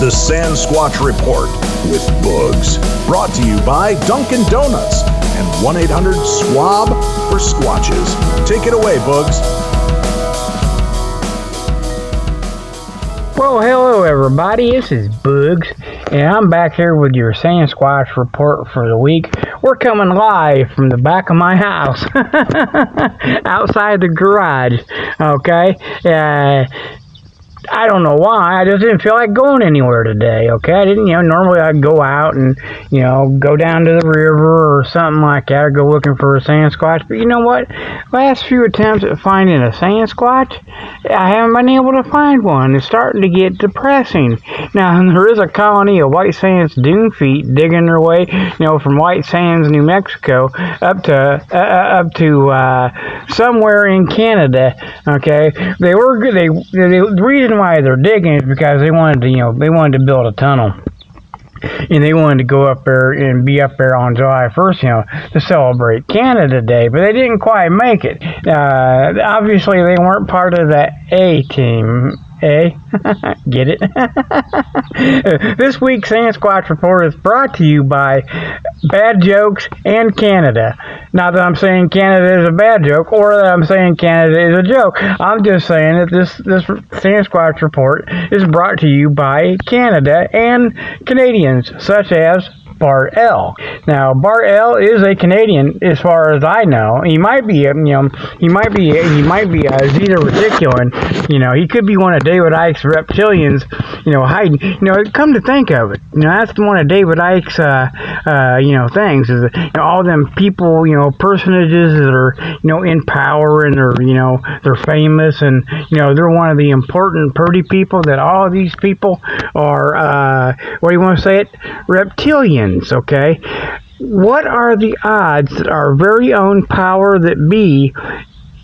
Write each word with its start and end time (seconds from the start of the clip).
The 0.00 0.06
Sasquatch 0.06 1.04
Report 1.04 1.50
with 1.92 2.08
Bugs. 2.22 2.78
brought 3.06 3.34
to 3.34 3.46
you 3.46 3.60
by 3.66 3.92
Dunkin' 4.06 4.44
Donuts 4.48 5.02
and 5.02 5.62
1 5.62 5.76
800 5.76 6.14
SWAB 6.14 6.88
for 7.28 7.36
Squatches. 7.36 8.48
Take 8.48 8.66
it 8.66 8.72
away, 8.72 8.96
Bugs. 9.00 9.38
Well, 13.36 13.60
hello 13.60 14.04
everybody. 14.04 14.70
This 14.70 14.90
is 14.90 15.08
Bugs, 15.08 15.68
and 16.10 16.28
I'm 16.28 16.48
back 16.48 16.72
here 16.72 16.94
with 16.94 17.12
your 17.12 17.34
Sasquatch 17.34 18.16
report 18.16 18.68
for 18.68 18.88
the 18.88 18.96
week. 18.96 19.26
We're 19.60 19.76
coming 19.76 20.08
live 20.08 20.70
from 20.72 20.88
the 20.88 20.96
back 20.96 21.28
of 21.28 21.36
my 21.36 21.56
house, 21.56 22.02
outside 23.44 24.00
the 24.00 24.08
garage. 24.08 24.80
Okay, 25.20 25.76
uh, 26.06 26.64
I 27.68 27.88
don't 27.88 28.02
know 28.02 28.14
why. 28.14 28.60
I 28.60 28.64
just 28.64 28.80
didn't 28.80 29.02
feel 29.02 29.14
like 29.14 29.32
going 29.32 29.62
anywhere 29.62 30.04
today. 30.04 30.50
Okay, 30.50 30.72
I 30.72 30.84
didn't. 30.84 31.06
You 31.06 31.14
know, 31.14 31.22
normally 31.22 31.60
I'd 31.60 31.82
go 31.82 32.00
out 32.00 32.34
and 32.34 32.58
you 32.90 33.00
know 33.00 33.36
go 33.38 33.56
down 33.56 33.84
to 33.84 33.98
the 34.00 34.06
river 34.06 34.78
or 34.78 34.84
something 34.84 35.22
like 35.22 35.46
that, 35.48 35.64
or 35.64 35.70
go 35.70 35.88
looking 35.88 36.16
for 36.16 36.36
a 36.36 36.40
Sasquatch. 36.40 37.06
But 37.08 37.18
you 37.18 37.26
know 37.26 37.40
what? 37.40 37.68
Last 38.12 38.46
few 38.46 38.64
attempts 38.64 39.04
at 39.04 39.18
finding 39.18 39.60
a 39.62 39.70
Sasquatch, 39.70 40.56
I 41.08 41.30
haven't 41.30 41.54
been 41.54 41.68
able 41.68 41.92
to 41.92 42.08
find 42.10 42.42
one. 42.42 42.74
It's 42.74 42.86
starting 42.86 43.22
to 43.22 43.28
get 43.28 43.58
depressing. 43.58 44.40
Now 44.74 45.00
there 45.12 45.30
is 45.32 45.38
a 45.38 45.48
colony 45.48 46.00
of 46.00 46.10
white 46.10 46.34
sands 46.34 46.74
dune 46.74 47.10
feet 47.10 47.54
digging 47.54 47.86
their 47.86 48.00
way, 48.00 48.26
you 48.30 48.66
know, 48.66 48.78
from 48.78 48.96
White 48.96 49.24
Sands, 49.24 49.68
New 49.68 49.82
Mexico, 49.82 50.48
up 50.80 51.02
to 51.04 51.46
uh, 51.52 51.56
up 51.56 52.12
to 52.14 52.50
uh, 52.50 53.26
somewhere 53.28 53.86
in 53.86 54.06
Canada. 54.06 54.74
Okay, 55.06 55.50
they 55.78 55.94
were 55.94 56.18
good. 56.18 56.34
they, 56.34 56.48
they 56.48 56.98
the 56.98 57.22
reason 57.22 57.49
why 57.58 57.80
they're 57.80 57.96
digging 57.96 58.34
is 58.34 58.42
because 58.42 58.80
they 58.80 58.90
wanted 58.90 59.22
to, 59.22 59.28
you 59.28 59.38
know, 59.38 59.52
they 59.52 59.70
wanted 59.70 59.98
to 59.98 60.04
build 60.04 60.26
a 60.26 60.32
tunnel. 60.32 60.72
And 61.62 62.02
they 62.02 62.14
wanted 62.14 62.38
to 62.38 62.44
go 62.44 62.64
up 62.64 62.86
there 62.86 63.12
and 63.12 63.44
be 63.44 63.60
up 63.60 63.72
there 63.76 63.94
on 63.94 64.16
July 64.16 64.48
1st, 64.48 64.82
you 64.82 64.88
know, 64.88 65.04
to 65.32 65.40
celebrate 65.40 66.08
Canada 66.08 66.62
Day, 66.62 66.88
but 66.88 67.00
they 67.00 67.12
didn't 67.12 67.40
quite 67.40 67.68
make 67.68 68.04
it. 68.04 68.22
Uh, 68.46 69.12
obviously, 69.22 69.76
they 69.82 69.96
weren't 70.00 70.26
part 70.26 70.54
of 70.54 70.68
the 70.68 70.90
A 71.12 71.42
team. 71.42 72.16
A, 72.42 72.76
get 73.48 73.68
it? 73.68 73.80
this 75.58 75.80
week's 75.80 76.10
Sasquatch 76.10 76.68
Report 76.68 77.06
is 77.06 77.14
brought 77.14 77.54
to 77.56 77.64
you 77.64 77.84
by 77.84 78.22
Bad 78.84 79.20
Jokes 79.20 79.68
and 79.84 80.16
Canada. 80.16 80.76
Not 81.12 81.34
that 81.34 81.42
I'm 81.42 81.56
saying 81.56 81.90
Canada 81.90 82.42
is 82.42 82.48
a 82.48 82.52
bad 82.52 82.84
joke 82.84 83.12
or 83.12 83.36
that 83.36 83.46
I'm 83.46 83.64
saying 83.64 83.96
Canada 83.96 84.52
is 84.52 84.58
a 84.58 84.62
joke. 84.62 84.96
I'm 85.02 85.44
just 85.44 85.66
saying 85.66 85.98
that 85.98 86.10
this, 86.10 86.36
this 86.44 86.64
Sasquatch 87.00 87.62
Report 87.62 88.08
is 88.30 88.44
brought 88.44 88.78
to 88.80 88.88
you 88.88 89.10
by 89.10 89.56
Canada 89.66 90.28
and 90.32 90.74
Canadians, 91.06 91.72
such 91.78 92.12
as 92.12 92.48
Bart 92.80 93.16
L. 93.16 93.54
Now, 93.86 94.14
Bart 94.14 94.48
L 94.48 94.76
is 94.76 95.02
a 95.02 95.14
Canadian, 95.14 95.78
as 95.84 96.00
far 96.00 96.34
as 96.34 96.42
I 96.42 96.64
know. 96.64 97.02
He 97.06 97.18
might 97.18 97.46
be, 97.46 97.58
you 97.58 97.74
know, 97.74 98.08
he 98.40 98.48
might 98.48 98.74
be, 98.74 98.90
he 98.90 99.22
might 99.22 99.52
be 99.52 99.66
a 99.66 99.78
Zeta 99.90 100.16
Reticulan. 100.16 101.30
You 101.30 101.38
know, 101.38 101.52
he 101.54 101.68
could 101.68 101.86
be 101.86 101.96
one 101.96 102.14
of 102.14 102.24
David 102.24 102.52
Icke's 102.52 102.82
reptilians. 102.82 103.62
You 104.06 104.12
know, 104.12 104.24
hiding. 104.24 104.58
You 104.60 104.78
know, 104.80 104.96
come 105.12 105.34
to 105.34 105.40
think 105.40 105.70
of 105.70 105.92
it, 105.92 106.00
you 106.14 106.20
know, 106.20 106.30
that's 106.30 106.58
one 106.58 106.78
of 106.78 106.88
David 106.88 107.18
Icke's, 107.18 107.58
uh, 107.58 107.90
uh, 108.26 108.58
you 108.58 108.72
know, 108.72 108.88
things 108.88 109.28
is 109.28 109.42
you 109.54 109.70
know, 109.76 109.82
all 109.82 110.02
them 110.02 110.32
people, 110.36 110.86
you 110.86 110.96
know, 110.96 111.10
personages 111.10 111.92
that 111.94 112.08
are, 112.14 112.34
you 112.62 112.68
know, 112.68 112.82
in 112.82 113.04
power 113.04 113.66
and 113.66 113.74
they're, 113.74 113.94
you 114.00 114.14
know, 114.14 114.40
they're 114.64 114.74
famous 114.74 115.42
and, 115.42 115.64
you 115.90 115.98
know, 115.98 116.14
they're 116.14 116.30
one 116.30 116.50
of 116.50 116.56
the 116.56 116.70
important, 116.70 117.34
pretty 117.34 117.62
people 117.62 118.02
that 118.02 118.18
all 118.18 118.50
these 118.50 118.74
people 118.76 119.20
are, 119.54 119.96
uh, 119.96 120.56
what 120.80 120.90
do 120.90 120.94
you 120.94 121.00
want 121.00 121.18
to 121.18 121.22
say 121.22 121.40
it? 121.40 121.48
Okay? 122.92 123.40
What 123.98 124.46
are 124.46 124.76
the 124.76 124.96
odds 125.04 125.54
that 125.56 125.68
our 125.68 125.94
very 125.94 126.32
own 126.32 126.66
power 126.66 127.18
that 127.18 127.48
be, 127.50 127.92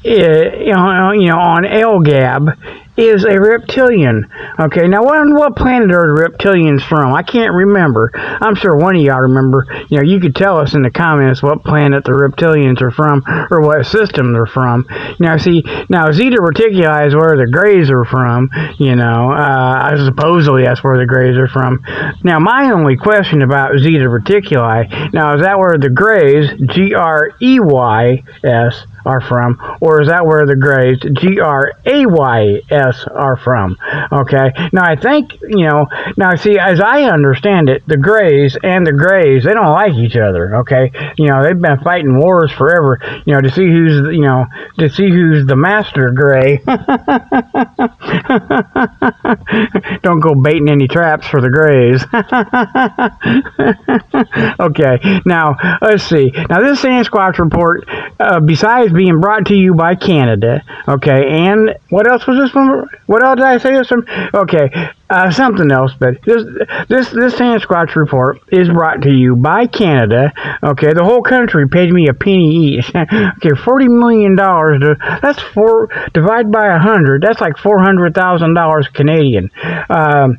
you 0.06 0.72
know, 0.74 1.12
you 1.12 1.28
know 1.28 1.38
on 1.38 1.64
Ellgab 1.64 2.56
is 2.96 3.24
a 3.24 3.38
reptilian. 3.38 4.26
Okay, 4.58 4.88
now 4.88 5.02
what 5.02 5.28
what 5.30 5.56
planet 5.56 5.92
are 5.92 6.14
the 6.14 6.30
reptilians 6.30 6.82
from? 6.82 7.12
I 7.12 7.22
can't 7.22 7.52
remember. 7.52 8.10
I'm 8.14 8.54
sure 8.54 8.74
one 8.76 8.96
of 8.96 9.02
y'all 9.02 9.20
remember. 9.20 9.66
You 9.90 9.98
know, 9.98 10.02
you 10.02 10.18
could 10.18 10.34
tell 10.34 10.58
us 10.58 10.74
in 10.74 10.82
the 10.82 10.90
comments 10.90 11.42
what 11.42 11.62
planet 11.62 12.04
the 12.04 12.12
reptilians 12.12 12.80
are 12.80 12.90
from 12.90 13.22
or 13.50 13.60
what 13.60 13.84
system 13.86 14.32
they're 14.32 14.46
from. 14.46 14.86
Now, 15.18 15.36
see, 15.36 15.62
now 15.88 16.10
Zeta 16.10 16.38
Reticuli 16.38 17.06
is 17.06 17.14
where 17.14 17.36
the 17.36 17.50
Greys 17.50 17.90
are 17.90 18.04
from. 18.04 18.50
You 18.78 18.96
know, 18.96 19.32
uh, 19.32 19.96
supposedly 20.06 20.64
that's 20.64 20.82
where 20.82 20.98
the 20.98 21.06
Greys 21.06 21.36
are 21.36 21.48
from. 21.48 21.82
Now, 22.24 22.38
my 22.38 22.70
only 22.70 22.96
question 22.96 23.42
about 23.42 23.78
Zeta 23.78 24.04
Reticuli, 24.04 25.12
now 25.12 25.34
is 25.34 25.42
that 25.42 25.58
where 25.58 25.76
the 25.78 25.90
Greys, 25.90 26.50
G 26.74 26.94
R 26.94 27.32
E 27.40 27.60
Y 27.60 28.22
S, 28.42 28.86
are 29.06 29.20
from, 29.20 29.58
or 29.80 30.02
is 30.02 30.08
that 30.08 30.26
where 30.26 30.44
the 30.46 30.56
Greys, 30.56 30.98
G 31.14 31.40
R 31.40 31.72
A 31.86 32.06
Y 32.06 32.60
S, 32.70 33.04
are 33.10 33.36
from? 33.36 33.78
Okay. 34.12 34.52
Now 34.72 34.84
I 34.84 34.96
think 34.96 35.32
you 35.42 35.66
know. 35.66 35.86
Now 36.16 36.34
see, 36.34 36.58
as 36.58 36.80
I 36.80 37.04
understand 37.04 37.68
it, 37.68 37.86
the 37.86 37.96
Greys 37.96 38.56
and 38.62 38.86
the 38.86 38.92
Greys 38.92 39.44
they 39.44 39.54
don't 39.54 39.72
like 39.72 39.94
each 39.94 40.16
other. 40.16 40.56
Okay. 40.56 40.90
You 41.16 41.28
know 41.28 41.42
they've 41.42 41.58
been 41.58 41.80
fighting 41.80 42.18
wars 42.18 42.52
forever. 42.52 42.98
You 43.24 43.34
know 43.34 43.40
to 43.40 43.50
see 43.50 43.66
who's 43.66 44.14
you 44.14 44.22
know 44.22 44.46
to 44.78 44.88
see 44.88 45.08
who's 45.08 45.46
the 45.46 45.56
master 45.56 46.10
Grey. 46.10 46.60
don't 50.02 50.20
go 50.20 50.34
baiting 50.34 50.68
any 50.68 50.88
traps 50.88 51.26
for 51.26 51.40
the 51.40 51.50
Greys. 51.50 52.04
okay. 54.60 55.20
Now 55.24 55.56
let's 55.80 56.04
see. 56.04 56.32
Now 56.48 56.60
this 56.60 56.82
Sasquatch 56.82 57.38
report, 57.38 57.84
uh, 58.18 58.40
besides 58.40 58.92
being 58.96 59.20
brought 59.20 59.46
to 59.46 59.54
you 59.54 59.74
by 59.74 59.94
Canada. 59.94 60.62
Okay, 60.88 61.28
and 61.28 61.76
what 61.90 62.10
else 62.10 62.26
was 62.26 62.38
this 62.38 62.54
one? 62.54 62.88
What 63.06 63.22
else 63.22 63.36
did 63.36 63.44
I 63.44 63.58
say 63.58 63.72
this 63.72 63.90
one? 63.90 64.06
Okay, 64.34 64.70
uh, 65.08 65.30
something 65.30 65.70
else, 65.70 65.92
but 65.98 66.22
this 66.24 66.42
this 66.88 67.10
this 67.10 67.34
Sasquatch 67.34 67.94
report 67.94 68.40
is 68.48 68.68
brought 68.68 69.02
to 69.02 69.12
you 69.12 69.36
by 69.36 69.66
Canada. 69.66 70.32
Okay, 70.62 70.92
the 70.92 71.04
whole 71.04 71.22
country 71.22 71.68
paid 71.68 71.92
me 71.92 72.08
a 72.08 72.14
penny 72.14 72.76
each. 72.76 72.90
okay, 72.96 73.54
forty 73.64 73.88
million 73.88 74.34
dollars. 74.34 74.82
That's 75.22 75.40
four 75.54 75.88
divided 76.12 76.50
by 76.50 76.74
a 76.74 76.78
hundred. 76.78 77.22
That's 77.22 77.40
like 77.40 77.56
four 77.58 77.80
hundred 77.80 78.14
thousand 78.14 78.54
dollars 78.54 78.88
Canadian. 78.88 79.50
Um, 79.88 80.38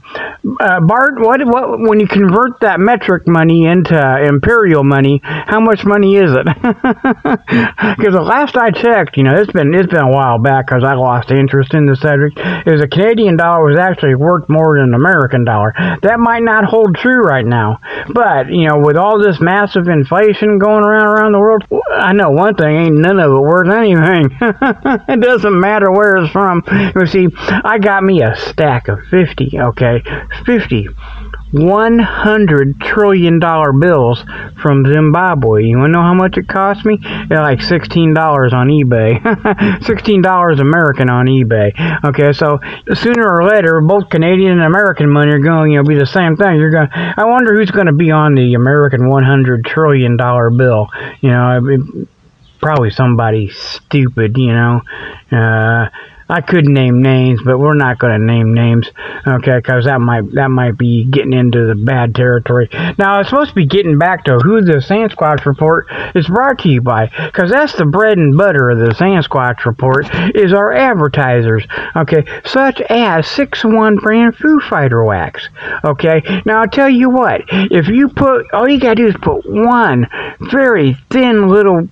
uh, 0.59 0.81
Bart, 0.81 1.19
what 1.19 1.45
what 1.45 1.79
when 1.79 2.00
you 2.00 2.07
convert 2.07 2.59
that 2.61 2.79
metric 2.79 3.23
money 3.27 3.66
into 3.66 3.97
imperial 4.27 4.83
money, 4.83 5.22
how 5.23 5.61
much 5.61 5.85
money 5.85 6.16
is 6.16 6.31
it? 6.31 6.47
Because 7.97 8.13
the 8.13 8.22
last 8.22 8.56
I 8.57 8.72
checked, 8.72 9.17
you 9.17 9.23
know, 9.23 9.35
it's 9.35 9.51
been 9.51 9.73
it's 9.73 9.91
been 9.91 10.03
a 10.03 10.11
while 10.11 10.39
back 10.39 10.67
because 10.67 10.83
I 10.83 10.94
lost 10.94 11.31
interest 11.31 11.73
in 11.73 11.85
the 11.85 11.95
subject. 11.95 12.38
Is 12.67 12.81
a 12.81 12.88
Canadian 12.88 13.38
dollar 13.38 13.66
was 13.66 13.79
actually 13.79 14.16
worth 14.16 14.47
more 14.50 14.56
than 14.57 14.90
an 14.90 14.94
American 14.94 15.44
dollar. 15.45 15.73
That 16.01 16.19
might 16.19 16.44
not 16.44 16.66
hold 16.66 16.95
true 16.95 17.22
right 17.22 17.45
now, 17.45 17.79
but 18.13 18.50
you 18.50 18.68
know, 18.68 18.79
with 18.79 18.97
all 18.97 19.22
this 19.22 19.40
massive 19.40 19.88
inflation 19.88 20.59
going 20.59 20.84
around 20.84 21.07
around 21.07 21.31
the 21.31 21.40
world, 21.40 21.63
I 21.91 22.13
know 22.13 22.31
one 22.31 22.56
thing: 22.56 22.75
ain't 22.75 22.97
none 22.97 23.19
of 23.19 23.31
it 23.31 23.40
worth 23.40 23.72
anything. 23.72 24.38
it 24.41 25.22
doesn't 25.22 25.59
matter 25.59 25.91
where 25.91 26.18
it's 26.18 26.31
from. 26.31 26.63
You 26.95 27.06
see, 27.07 27.27
I 27.38 27.80
got 27.80 28.04
me 28.04 28.21
a 28.21 28.36
stack 28.36 28.88
of 28.88 29.00
fifty. 29.09 29.59
Okay, 29.59 30.04
fifty. 30.45 30.88
$100 31.53 32.81
trillion 32.81 33.39
bills 33.39 34.23
from 34.61 34.85
Zimbabwe. 34.85 35.63
You 35.63 35.77
want 35.77 35.89
to 35.89 35.91
know 35.94 36.01
how 36.01 36.13
much 36.13 36.38
it 36.38 36.47
cost 36.47 36.85
me? 36.85 36.97
They're 37.29 37.41
like 37.41 37.59
$16 37.59 38.53
on 38.53 38.67
eBay. 38.67 39.21
$16 39.81 40.59
American 40.59 41.09
on 41.09 41.27
eBay. 41.27 42.03
Okay, 42.05 42.33
so 42.33 42.59
sooner 42.94 43.27
or 43.27 43.47
later, 43.47 43.79
both 43.81 44.09
Canadian 44.09 44.53
and 44.53 44.63
American 44.63 45.09
money 45.09 45.31
are 45.31 45.39
going 45.39 45.69
to 45.69 45.71
you 45.71 45.81
know, 45.81 45.88
be 45.88 45.97
the 45.97 46.05
same 46.05 46.35
thing. 46.35 46.57
You're 46.57 46.71
going. 46.71 46.89
I 46.91 47.25
wonder 47.25 47.55
who's 47.55 47.71
going 47.71 47.88
to 47.88 47.94
be 47.94 48.11
on 48.11 48.35
the 48.35 48.53
American 48.53 49.01
$100 49.01 49.65
trillion 49.65 50.17
bill. 50.17 50.89
You 51.21 51.29
know, 51.29 52.05
probably 52.59 52.89
somebody 52.89 53.49
stupid. 53.49 54.38
You 54.38 54.53
know. 54.53 54.81
Uh, 55.31 55.89
I 56.29 56.41
could 56.41 56.65
name 56.65 57.01
names, 57.01 57.41
but 57.44 57.57
we're 57.57 57.75
not 57.75 58.00
going 58.00 58.19
to 58.19 58.25
name 58.25 58.53
names, 58.53 58.89
okay? 59.25 59.57
Because 59.57 59.85
that 59.85 60.00
might 60.00 60.31
that 60.33 60.50
might 60.50 60.77
be 60.77 61.06
getting 61.06 61.33
into 61.33 61.68
the 61.68 61.75
bad 61.75 62.15
territory. 62.15 62.69
Now 62.97 63.19
it's 63.19 63.29
supposed 63.29 63.50
to 63.50 63.56
be 63.56 63.65
getting 63.65 63.97
back 63.97 64.25
to 64.25 64.38
who 64.39 64.62
the 64.62 64.79
Sasquatch 64.79 65.45
report 65.45 65.88
is 66.15 66.27
brought 66.27 66.59
to 66.59 66.69
you 66.69 66.81
by, 66.81 67.09
because 67.25 67.50
that's 67.50 67.74
the 67.74 67.85
bread 67.85 68.18
and 68.18 68.38
butter 68.38 68.69
of 68.69 68.79
the 68.79 68.94
Sasquatch 68.94 69.65
report 69.65 70.07
is 70.35 70.53
our 70.53 70.74
advertisers, 70.74 71.65
okay? 71.95 72.25
Such 72.45 72.81
as 72.81 73.27
Six 73.27 73.63
One 73.63 73.95
brand 73.95 74.35
Foo 74.35 74.59
Fighter 74.59 75.03
wax, 75.03 75.47
okay? 75.83 76.21
Now 76.45 76.62
I'll 76.62 76.68
tell 76.68 76.89
you 76.89 77.09
what, 77.09 77.41
if 77.47 77.88
you 77.88 78.09
put 78.09 78.53
all 78.53 78.68
you 78.68 78.80
gotta 78.80 78.95
do 78.95 79.07
is 79.07 79.15
put 79.21 79.50
one 79.50 80.07
very 80.39 80.97
thin 81.09 81.47
little 81.47 81.88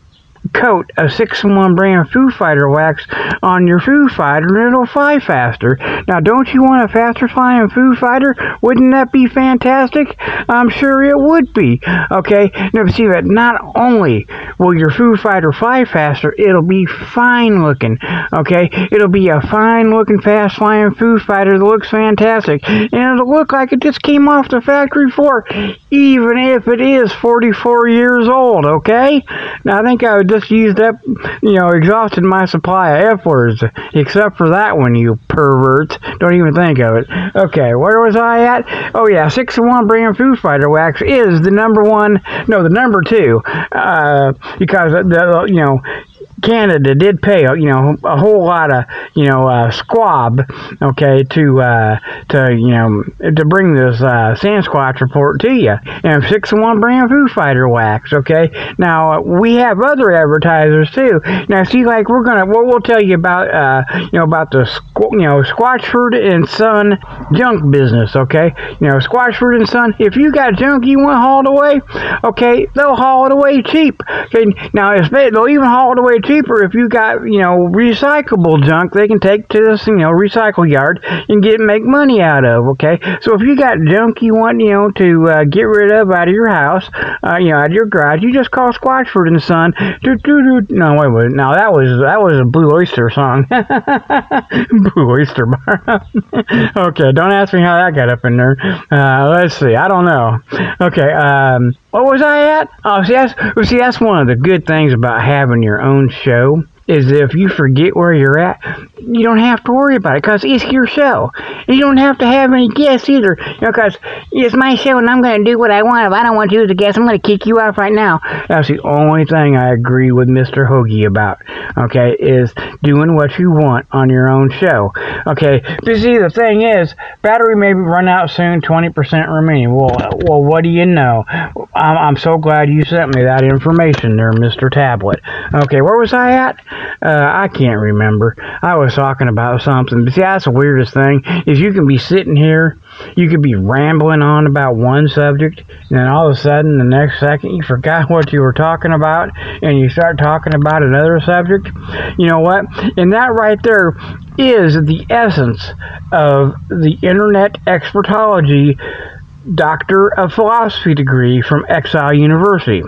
coat 0.54 0.92
a 0.98 1.04
6-in-1 1.04 1.76
brand 1.76 2.10
Foo 2.10 2.30
Fighter 2.32 2.70
wax 2.70 3.06
on 3.42 3.68
your 3.68 3.80
Foo 3.80 4.08
Fighter 4.10 4.48
and 4.48 4.74
it'll 4.74 4.86
fly 4.86 5.20
faster. 5.20 5.78
Now, 6.08 6.20
don't 6.20 6.54
you 6.54 6.64
want 6.64 6.84
a 6.84 6.88
faster 6.94 7.28
flying 7.28 7.70
Foo 7.70 7.96
Fighter? 7.96 8.36
Wouldn't 8.62 8.92
that 8.92 9.12
be 9.12 9.28
fantastic? 9.28 10.16
I'm 10.20 10.70
sure 10.70 11.04
it 11.04 11.18
would 11.18 11.54
be. 11.54 11.82
Okay, 12.12 12.52
now 12.74 12.86
see 12.88 13.08
that 13.08 13.26
not 13.26 13.62
only 13.76 14.28
will 14.58 14.76
your 14.76 14.92
Foo 14.92 15.16
Fighter 15.16 15.52
fly 15.52 15.86
faster, 15.86 16.34
it'll 16.38 16.62
be 16.62 16.86
fine 16.86 17.64
looking. 17.64 17.98
Okay, 18.34 18.70
it'll 18.92 19.08
be 19.08 19.30
a 19.30 19.42
fine 19.42 19.92
looking, 19.92 20.22
fast 20.22 20.58
flying 20.58 20.94
Foo 20.94 21.20
Fighter 21.20 21.58
that 21.58 21.66
looks 21.66 21.90
fantastic, 21.90 22.68
and 22.68 22.94
it'll 22.94 23.30
look 23.30 23.52
like 23.52 23.72
it 23.74 23.82
just 23.82 24.02
came 24.02 24.28
off 24.28 24.50
the 24.50 24.62
factory 24.62 25.10
floor, 25.10 25.46
even 25.92 26.38
if 26.38 26.68
it 26.68 26.82
is 26.82 27.12
44 27.14 27.88
years 27.90 28.28
old. 28.28 28.66
Okay, 28.66 29.24
now 29.64 29.80
I 29.80 29.84
think 29.84 30.04
I 30.04 30.22
just 30.40 30.52
used 30.52 30.80
up, 30.80 30.96
you 31.42 31.54
know, 31.54 31.70
exhausted 31.70 32.24
my 32.24 32.46
supply 32.46 32.98
of 32.98 33.20
F 33.20 33.26
words, 33.26 33.64
except 33.94 34.38
for 34.38 34.50
that 34.50 34.78
one, 34.78 34.96
you 34.96 35.20
perverts. 35.28 35.98
Don't 36.20 36.36
even 36.36 36.54
think 36.54 36.80
of 36.80 36.96
it. 36.98 37.08
Okay, 37.36 37.76
where 37.76 38.02
was 38.02 38.16
I 38.16 38.44
at? 38.44 38.92
Oh 38.96 39.08
yeah, 39.08 39.28
6-in-1 39.28 39.88
brand 39.88 40.18
Foo 40.18 40.36
Fighter 40.36 40.70
wax 40.70 41.02
is 41.02 41.42
the 41.42 41.52
number 41.52 41.84
one, 41.84 42.22
no, 42.48 42.64
the 42.64 42.70
number 42.70 43.02
two, 43.02 43.42
uh, 43.46 44.34
because 44.60 44.92
the, 44.92 45.46
you 45.48 45.64
know, 45.64 45.82
Canada 46.46 46.94
did 46.94 47.22
pay, 47.22 47.42
you 47.42 47.72
know, 47.72 47.98
a 48.04 48.18
whole 48.18 48.46
lot 48.46 48.74
of, 48.74 48.86
you 49.16 49.26
know, 49.26 49.48
uh, 49.48 49.72
squab, 49.72 50.42
okay, 50.82 51.24
to, 51.24 51.62
uh, 51.62 52.00
to, 52.30 52.54
you 52.54 52.70
know, 52.70 53.04
to 53.20 53.46
bring 53.46 53.74
this 53.74 54.00
uh, 54.02 54.36
Sasquatch 54.38 55.02
report 55.02 55.42
to 55.42 55.52
you. 55.52 55.76
And 55.86 56.22
6-in-1 56.24 56.80
brand 56.80 57.10
Foo 57.10 57.28
Fighter 57.28 57.68
wax, 57.68 58.14
okay. 58.14 58.76
Now 58.78 59.22
we 59.22 59.56
have 59.56 59.82
other 59.82 60.12
advertisers 60.12 60.92
too. 60.92 61.20
Now 61.50 61.64
see, 61.64 61.84
like 61.84 62.10
we're 62.10 62.24
gonna, 62.24 62.46
what 62.46 62.68
we'll 62.68 62.82
tell 62.82 63.02
you 63.02 63.16
about, 63.16 63.50
uh, 63.54 64.00
you 64.00 64.20
know, 64.20 64.24
about 64.24 64.52
the, 64.52 64.70
you 65.12 65.28
know, 65.28 65.42
Squatchford 65.42 66.14
and 66.16 66.48
Son 66.48 67.00
junk 67.34 67.72
business, 67.72 68.16
okay. 68.16 68.54
You 68.80 68.90
know, 68.90 68.98
Squatchford 68.98 69.56
and 69.56 69.68
Son. 69.68 69.96
If 69.98 70.16
you 70.16 70.32
got 70.32 70.56
junk 70.56 70.86
you 70.86 71.00
want 71.00 71.18
hauled 71.20 71.48
away, 71.48 71.82
okay, 72.24 72.68
they'll 72.76 72.96
haul 72.96 73.26
it 73.26 73.32
away 73.32 73.64
cheap. 73.64 74.02
Okay, 74.26 74.46
now 74.74 74.96
they, 75.10 75.32
they'll 75.32 75.48
even 75.48 75.66
haul 75.66 75.94
it 75.94 76.00
away 76.00 76.20
cheap 76.20 76.35
cheaper 76.36 76.64
if 76.64 76.74
you 76.74 76.90
got, 76.90 77.24
you 77.24 77.42
know, 77.42 77.70
recyclable 77.72 78.64
junk 78.64 78.94
they 78.94 79.08
can 79.08 79.20
take 79.20 79.48
to 79.50 79.62
this, 79.62 79.88
you 79.88 79.96
know, 79.96 80.10
recycle 80.10 80.70
yard 80.70 81.00
and 81.04 81.44
get 81.44 81.60
make 81.60 81.84
money 81.84 82.22
out 82.22 82.46
of, 82.46 82.68
okay? 82.68 83.00
So 83.22 83.34
if 83.36 83.42
you 83.42 83.56
got 83.56 83.78
junk 83.88 84.22
you 84.22 84.36
want, 84.36 84.60
you 84.60 84.72
know, 84.72 84.92
to 84.92 85.28
uh, 85.28 85.44
get 85.46 85.64
rid 85.64 85.92
of 85.92 86.12
out 86.12 86.28
of 86.28 86.34
your 86.34 86.50
house, 86.50 86.90
uh, 87.24 87.38
you 87.38 87.50
know, 87.50 87.58
out 87.58 87.68
of 87.68 87.72
your 87.72 87.86
garage, 87.86 88.22
you 88.22 88.34
just 88.34 88.52
call 88.52 88.70
Squatchford 88.72 89.28
and 89.28 89.42
Son. 89.42 89.74
Do, 90.04 90.16
do, 90.16 90.62
do. 90.62 90.76
No, 90.76 90.96
wait, 90.96 91.12
wait. 91.12 91.32
Now 91.32 91.54
that 91.54 91.72
was 91.72 92.00
that 92.02 92.22
was 92.22 92.40
a 92.40 92.46
Blue 92.46 92.72
Oyster 92.72 93.10
song. 93.10 93.46
Blue 93.50 95.10
Oyster 95.10 95.46
Bar. 95.46 96.08
okay, 96.90 97.12
don't 97.14 97.32
ask 97.32 97.54
me 97.54 97.62
how 97.62 97.78
that 97.78 97.94
got 97.96 98.10
up 98.10 98.26
in 98.26 98.38
there. 98.38 98.58
Uh, 98.92 99.30
let's 99.30 99.58
see. 99.58 99.76
I 99.76 99.88
don't 99.88 100.06
know. 100.06 100.40
Okay, 100.82 101.12
um, 101.12 101.76
what 101.96 102.12
was 102.12 102.22
I 102.22 102.60
at? 102.60 102.70
Oh, 102.84 103.04
see, 103.04 103.14
that's, 103.14 103.70
see, 103.70 103.78
that's 103.78 104.02
one 104.02 104.20
of 104.20 104.28
the 104.28 104.36
good 104.36 104.68
things 104.68 104.92
about 104.92 105.24
having 105.24 105.64
your 105.64 105.82
own 105.82 106.10
show 106.10 106.62
is 106.88 107.12
if 107.12 107.34
you 107.34 107.50
forget 107.50 107.96
where 107.96 108.14
you're 108.14 108.38
at, 108.38 108.62
you 109.00 109.24
don't 109.24 109.40
have 109.40 109.64
to 109.64 109.72
worry 109.72 109.96
about 109.96 110.18
it 110.18 110.22
because 110.22 110.44
it's 110.44 110.64
your 110.66 110.86
show. 110.86 111.32
You 111.68 111.80
don't 111.80 111.98
have 111.98 112.20
to 112.20 112.26
have 112.26 112.54
any 112.54 112.70
guests 112.70 113.10
either, 113.10 113.38
you 113.40 113.62
know, 113.62 113.72
because 113.72 113.98
it's 114.32 114.56
my 114.56 114.76
show 114.76 114.98
and 114.98 115.10
I'm 115.10 115.22
going 115.22 115.44
to 115.44 115.52
do 115.52 115.58
what 115.58 115.72
I 115.72 115.84
want. 115.84 116.08
If 116.08 116.14
I 116.14 116.24
don't 116.24 116.36
want 116.36 116.52
you 116.52 116.64
as 116.64 116.70
a 116.70 116.76
guest, 116.76 116.98
I'm 116.98 117.06
going 117.06 117.20
to 117.20 117.28
kick 117.28 117.46
you 117.46 117.60
off 117.60 117.78
right 117.78 117.92
now. 117.92 118.20
That's 118.48 118.68
the 118.68 118.80
only 118.82 119.26
thing 119.26 119.56
I 119.56 119.74
agree 119.74 120.12
with 120.12 120.28
Mr. 120.28 120.70
Hoagie 120.70 121.08
about, 121.08 121.42
okay, 121.78 122.16
is 122.20 122.54
doing 122.84 123.16
what 123.16 123.38
you 123.40 123.52
want 123.52 123.88
on 123.92 124.10
your 124.10 124.30
own 124.30 124.52
show. 124.52 124.92
Okay, 125.28 125.62
but 125.84 125.98
see, 125.98 126.18
the 126.18 126.30
thing 126.30 126.62
is, 126.62 126.94
battery 127.22 127.56
may 127.56 127.74
run 127.74 128.08
out 128.08 128.30
soon, 128.30 128.62
20% 128.62 129.34
remaining. 129.34 129.74
Well, 129.74 129.96
well, 130.28 130.44
what 130.44 130.64
do 130.64 130.70
you 130.70 130.86
know? 130.86 131.24
I'm, 131.28 131.98
I'm 131.98 132.18
so 132.18 132.38
glad 132.38 132.70
you 132.70 132.84
sent 132.86 133.16
me 133.16 133.24
that 133.24 133.44
information 133.44 134.16
there, 134.18 134.34
Mr. 134.34 134.72
Tablet. 134.72 135.20
Okay, 135.54 135.82
where 135.82 135.98
was 135.98 136.14
I 136.14 136.32
at? 136.34 136.62
Uh, 137.02 137.32
I 137.34 137.48
can't 137.48 137.80
remember. 137.80 138.36
I 138.62 138.76
was 138.78 138.94
talking 138.94 139.28
about 139.28 139.62
something. 139.62 140.06
But 140.06 140.14
see, 140.14 140.22
that's 140.22 140.46
the 140.46 140.52
weirdest 140.52 140.94
thing 140.94 141.24
is 141.46 141.60
you 141.60 141.74
can 141.74 141.88
be 141.88 141.98
sitting 141.98 142.36
here, 142.36 142.78
you 143.16 143.30
could 143.30 143.42
be 143.42 143.56
rambling 143.56 144.22
on 144.22 144.48
about 144.48 144.76
one 144.76 145.08
subject, 145.08 145.60
and 145.60 146.00
then 146.00 146.08
all 146.08 146.30
of 146.32 146.38
a 146.38 146.40
sudden, 146.40 146.78
the 146.78 146.84
next 146.84 147.20
second, 147.20 147.52
you 147.56 147.64
forgot 147.64 148.10
what 148.10 148.32
you 148.32 148.42
were 148.42 148.54
talking 148.54 148.92
about, 148.92 149.30
and 149.36 149.78
you 149.78 149.90
start 149.90 150.18
talking 150.18 150.56
about 150.56 150.84
another 150.84 151.20
subject. 151.20 151.68
You 152.18 152.28
know 152.28 152.40
what? 152.40 152.66
And 152.98 153.14
that 153.14 153.34
right 153.34 153.62
there 153.62 153.90
is 154.38 154.76
the 154.76 155.06
essence 155.10 155.64
of 156.12 156.56
the 156.70 156.98
internet 157.02 157.54
expertology 157.66 158.80
doctor 159.54 160.08
of 160.08 160.34
philosophy 160.34 160.96
degree 160.96 161.42
from 161.42 161.66
Exile 161.70 162.14
University. 162.14 162.84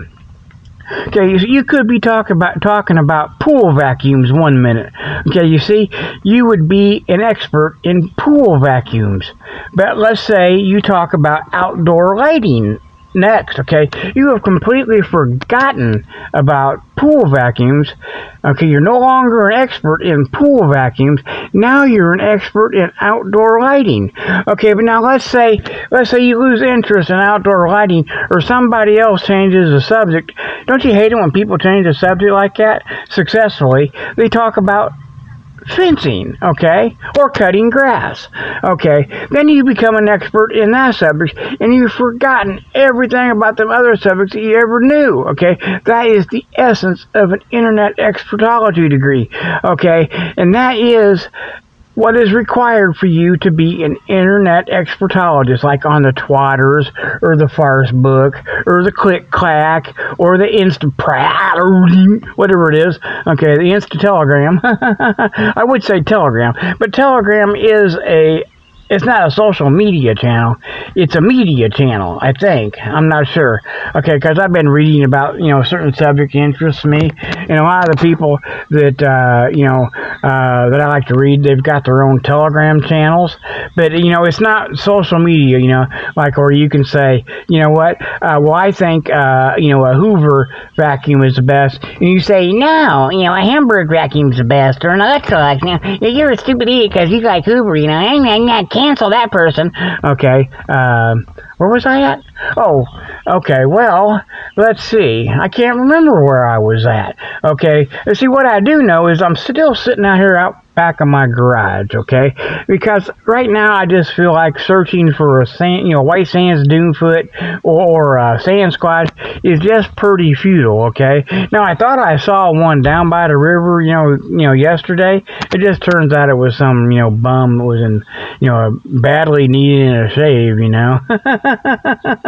Okay, 1.08 1.36
you, 1.46 1.64
could 1.64 1.86
be 1.86 2.00
talking 2.00 2.36
about 2.36 2.62
talking 2.62 2.96
about 2.96 3.38
pool 3.38 3.74
vacuums 3.74 4.32
one 4.32 4.62
minute. 4.62 4.92
Okay, 5.28 5.46
you 5.46 5.58
see, 5.58 5.90
you 6.22 6.46
would 6.46 6.66
be 6.68 7.04
an 7.08 7.20
expert 7.20 7.78
in 7.84 8.08
pool 8.16 8.58
vacuums. 8.58 9.30
But 9.74 9.98
let's 9.98 10.22
say 10.22 10.56
you 10.56 10.80
talk 10.80 11.12
about 11.12 11.42
outdoor 11.52 12.16
lighting 12.16 12.78
next, 13.14 13.58
okay? 13.60 13.88
You 14.14 14.28
have 14.30 14.42
completely 14.42 15.02
forgotten 15.02 16.06
about 16.32 16.82
pool 16.96 17.28
vacuums. 17.28 17.92
Okay, 18.44 18.66
you're 18.66 18.80
no 18.80 18.98
longer 18.98 19.48
an 19.48 19.58
expert 19.58 20.02
in 20.02 20.26
pool 20.26 20.70
vacuums. 20.72 21.20
Now 21.52 21.84
you're 21.84 22.12
an 22.12 22.20
expert 22.20 22.74
in 22.74 22.90
outdoor 23.00 23.60
lighting. 23.60 24.12
Okay, 24.46 24.74
but 24.74 24.84
now 24.84 25.02
let's 25.02 25.24
say 25.24 25.60
let's 25.90 26.10
say 26.10 26.20
you 26.20 26.38
lose 26.38 26.62
interest 26.62 27.10
in 27.10 27.16
outdoor 27.16 27.68
lighting 27.68 28.06
or 28.30 28.40
somebody 28.40 28.98
else 28.98 29.24
changes 29.24 29.70
the 29.70 29.80
subject. 29.80 30.32
Don't 30.66 30.84
you 30.84 30.92
hate 30.92 31.12
it 31.12 31.16
when 31.16 31.32
people 31.32 31.58
change 31.58 31.86
the 31.86 31.94
subject 31.94 32.32
like 32.32 32.56
that 32.56 32.82
successfully? 33.10 33.92
They 34.16 34.28
talk 34.28 34.56
about 34.56 34.92
fencing, 35.68 36.36
okay, 36.42 36.96
or 37.18 37.30
cutting 37.30 37.70
grass, 37.70 38.28
okay. 38.64 39.26
Then 39.30 39.48
you 39.48 39.64
become 39.64 39.96
an 39.96 40.08
expert 40.08 40.52
in 40.52 40.72
that 40.72 40.94
subject, 40.94 41.36
and 41.60 41.74
you've 41.74 41.92
forgotten 41.92 42.64
everything 42.74 43.30
about 43.30 43.56
the 43.56 43.66
other 43.66 43.96
subjects 43.96 44.34
that 44.34 44.42
you 44.42 44.56
ever 44.56 44.80
knew, 44.80 45.24
okay. 45.30 45.56
That 45.84 46.06
is 46.06 46.26
the 46.26 46.44
essence 46.56 47.06
of 47.14 47.32
an 47.32 47.40
internet 47.50 47.96
expertology 47.96 48.88
degree, 48.90 49.30
okay, 49.64 50.08
and 50.36 50.54
that 50.54 50.76
is 50.78 51.28
what 51.98 52.16
is 52.16 52.32
required 52.32 52.96
for 52.96 53.06
you 53.06 53.36
to 53.38 53.50
be 53.50 53.82
an 53.82 53.96
internet 54.06 54.68
expertologist, 54.70 55.64
like 55.64 55.84
on 55.84 56.02
the 56.02 56.12
Twatters 56.12 56.86
or 57.22 57.36
the 57.36 57.48
Farce 57.48 57.90
Book 57.90 58.34
or 58.66 58.84
the 58.84 58.92
Click 58.92 59.32
Clack 59.32 59.88
or 60.16 60.38
the 60.38 60.46
Insta 60.46 60.94
whatever 62.36 62.70
it 62.70 62.86
is. 62.86 62.96
Okay, 63.26 63.56
the 63.56 63.74
Insta 63.74 63.98
Telegram. 63.98 64.60
I 64.62 65.64
would 65.64 65.82
say 65.82 66.00
Telegram, 66.00 66.54
but 66.78 66.92
Telegram 66.92 67.56
is 67.56 67.96
a 67.96 68.44
it's 68.90 69.04
not 69.04 69.26
a 69.26 69.30
social 69.30 69.70
media 69.70 70.14
channel. 70.14 70.56
It's 70.94 71.14
a 71.14 71.20
media 71.20 71.68
channel, 71.68 72.18
I 72.20 72.32
think. 72.32 72.78
I'm 72.80 73.08
not 73.08 73.26
sure. 73.28 73.60
Okay, 73.94 74.14
because 74.14 74.38
I've 74.38 74.52
been 74.52 74.68
reading 74.68 75.04
about, 75.04 75.38
you 75.38 75.48
know, 75.48 75.62
certain 75.62 75.92
subject 75.92 76.34
interests 76.34 76.84
me. 76.84 77.10
And 77.22 77.58
a 77.58 77.62
lot 77.62 77.88
of 77.88 77.96
the 77.96 78.02
people 78.02 78.38
that, 78.70 79.02
uh, 79.02 79.56
you 79.56 79.66
know, 79.66 79.88
uh, 80.22 80.70
that 80.70 80.80
I 80.80 80.88
like 80.88 81.06
to 81.06 81.14
read, 81.16 81.42
they've 81.42 81.62
got 81.62 81.84
their 81.84 82.02
own 82.02 82.20
Telegram 82.20 82.80
channels. 82.82 83.36
But, 83.76 83.92
you 83.92 84.10
know, 84.10 84.24
it's 84.24 84.40
not 84.40 84.76
social 84.76 85.18
media, 85.18 85.58
you 85.58 85.68
know, 85.68 85.84
like, 86.16 86.38
or 86.38 86.52
you 86.52 86.68
can 86.68 86.84
say, 86.84 87.24
you 87.48 87.60
know 87.60 87.70
what, 87.70 88.00
uh, 88.00 88.38
well, 88.40 88.54
I 88.54 88.72
think, 88.72 89.10
uh, 89.10 89.52
you 89.58 89.70
know, 89.70 89.84
a 89.84 89.94
Hoover 89.94 90.48
vacuum 90.76 91.22
is 91.24 91.36
the 91.36 91.42
best. 91.42 91.82
And 91.82 92.08
you 92.08 92.20
say, 92.20 92.52
no, 92.52 93.10
you 93.10 93.24
know, 93.24 93.34
a 93.34 93.40
Hamburg 93.40 93.90
vacuum 93.90 94.32
is 94.32 94.38
the 94.38 94.44
best. 94.44 94.84
Or 94.84 94.90
an 94.90 95.00
Electrolux. 95.00 95.60
You 95.62 96.00
know, 96.00 96.08
you're 96.08 96.32
a 96.32 96.36
stupid 96.36 96.68
idiot 96.68 96.92
because 96.92 97.10
you 97.10 97.20
like 97.20 97.44
Hoover, 97.44 97.76
you 97.76 97.86
know. 97.86 97.98
I'm 97.98 98.46
not 98.46 98.70
cancel 98.78 99.10
that 99.10 99.30
person. 99.30 99.72
Okay. 100.04 100.48
Um, 100.68 101.26
where 101.58 101.68
was 101.68 101.84
I 101.86 102.02
at? 102.02 102.24
Oh, 102.56 102.86
okay. 103.26 103.66
Well, 103.66 104.22
let's 104.56 104.82
see. 104.82 105.28
I 105.28 105.48
can't 105.48 105.78
remember 105.78 106.24
where 106.24 106.46
I 106.46 106.58
was 106.58 106.86
at. 106.86 107.16
Okay. 107.44 107.88
Uh, 108.06 108.14
see, 108.14 108.28
what 108.28 108.46
I 108.46 108.60
do 108.60 108.82
know 108.82 109.08
is 109.08 109.22
I'm 109.22 109.36
still 109.36 109.74
sitting 109.74 110.04
out 110.04 110.18
here 110.18 110.36
out 110.36 110.64
back 110.78 111.00
of 111.00 111.08
my 111.08 111.26
garage, 111.26 111.92
okay? 111.92 112.32
Because 112.68 113.10
right 113.26 113.50
now 113.50 113.74
I 113.74 113.84
just 113.84 114.14
feel 114.14 114.32
like 114.32 114.60
searching 114.60 115.12
for 115.12 115.40
a 115.42 115.46
sand, 115.46 115.88
you 115.88 115.94
know, 115.96 116.02
white 116.02 116.28
sands 116.28 116.68
dunefoot 116.68 117.30
or, 117.64 117.82
or 117.82 118.18
uh, 118.20 118.36
a 118.36 118.38
Sasquatch 118.38 119.10
is 119.42 119.58
just 119.58 119.96
pretty 119.96 120.34
futile, 120.34 120.84
okay? 120.84 121.24
Now 121.50 121.64
I 121.64 121.74
thought 121.74 121.98
I 121.98 122.16
saw 122.16 122.52
one 122.52 122.80
down 122.82 123.10
by 123.10 123.26
the 123.26 123.36
river, 123.36 123.82
you 123.82 123.92
know, 123.92 124.18
you 124.22 124.46
know, 124.46 124.52
yesterday. 124.52 125.24
It 125.52 125.60
just 125.60 125.82
turns 125.82 126.12
out 126.12 126.28
it 126.28 126.34
was 126.34 126.56
some, 126.56 126.92
you 126.92 127.00
know, 127.00 127.10
bum 127.10 127.58
that 127.58 127.64
was 127.64 127.80
in, 127.80 128.04
you 128.38 128.46
know, 128.46 128.78
badly 128.84 129.48
needing 129.48 129.96
a 129.96 130.08
shave, 130.10 130.60
you 130.60 130.68
know. 130.68 131.00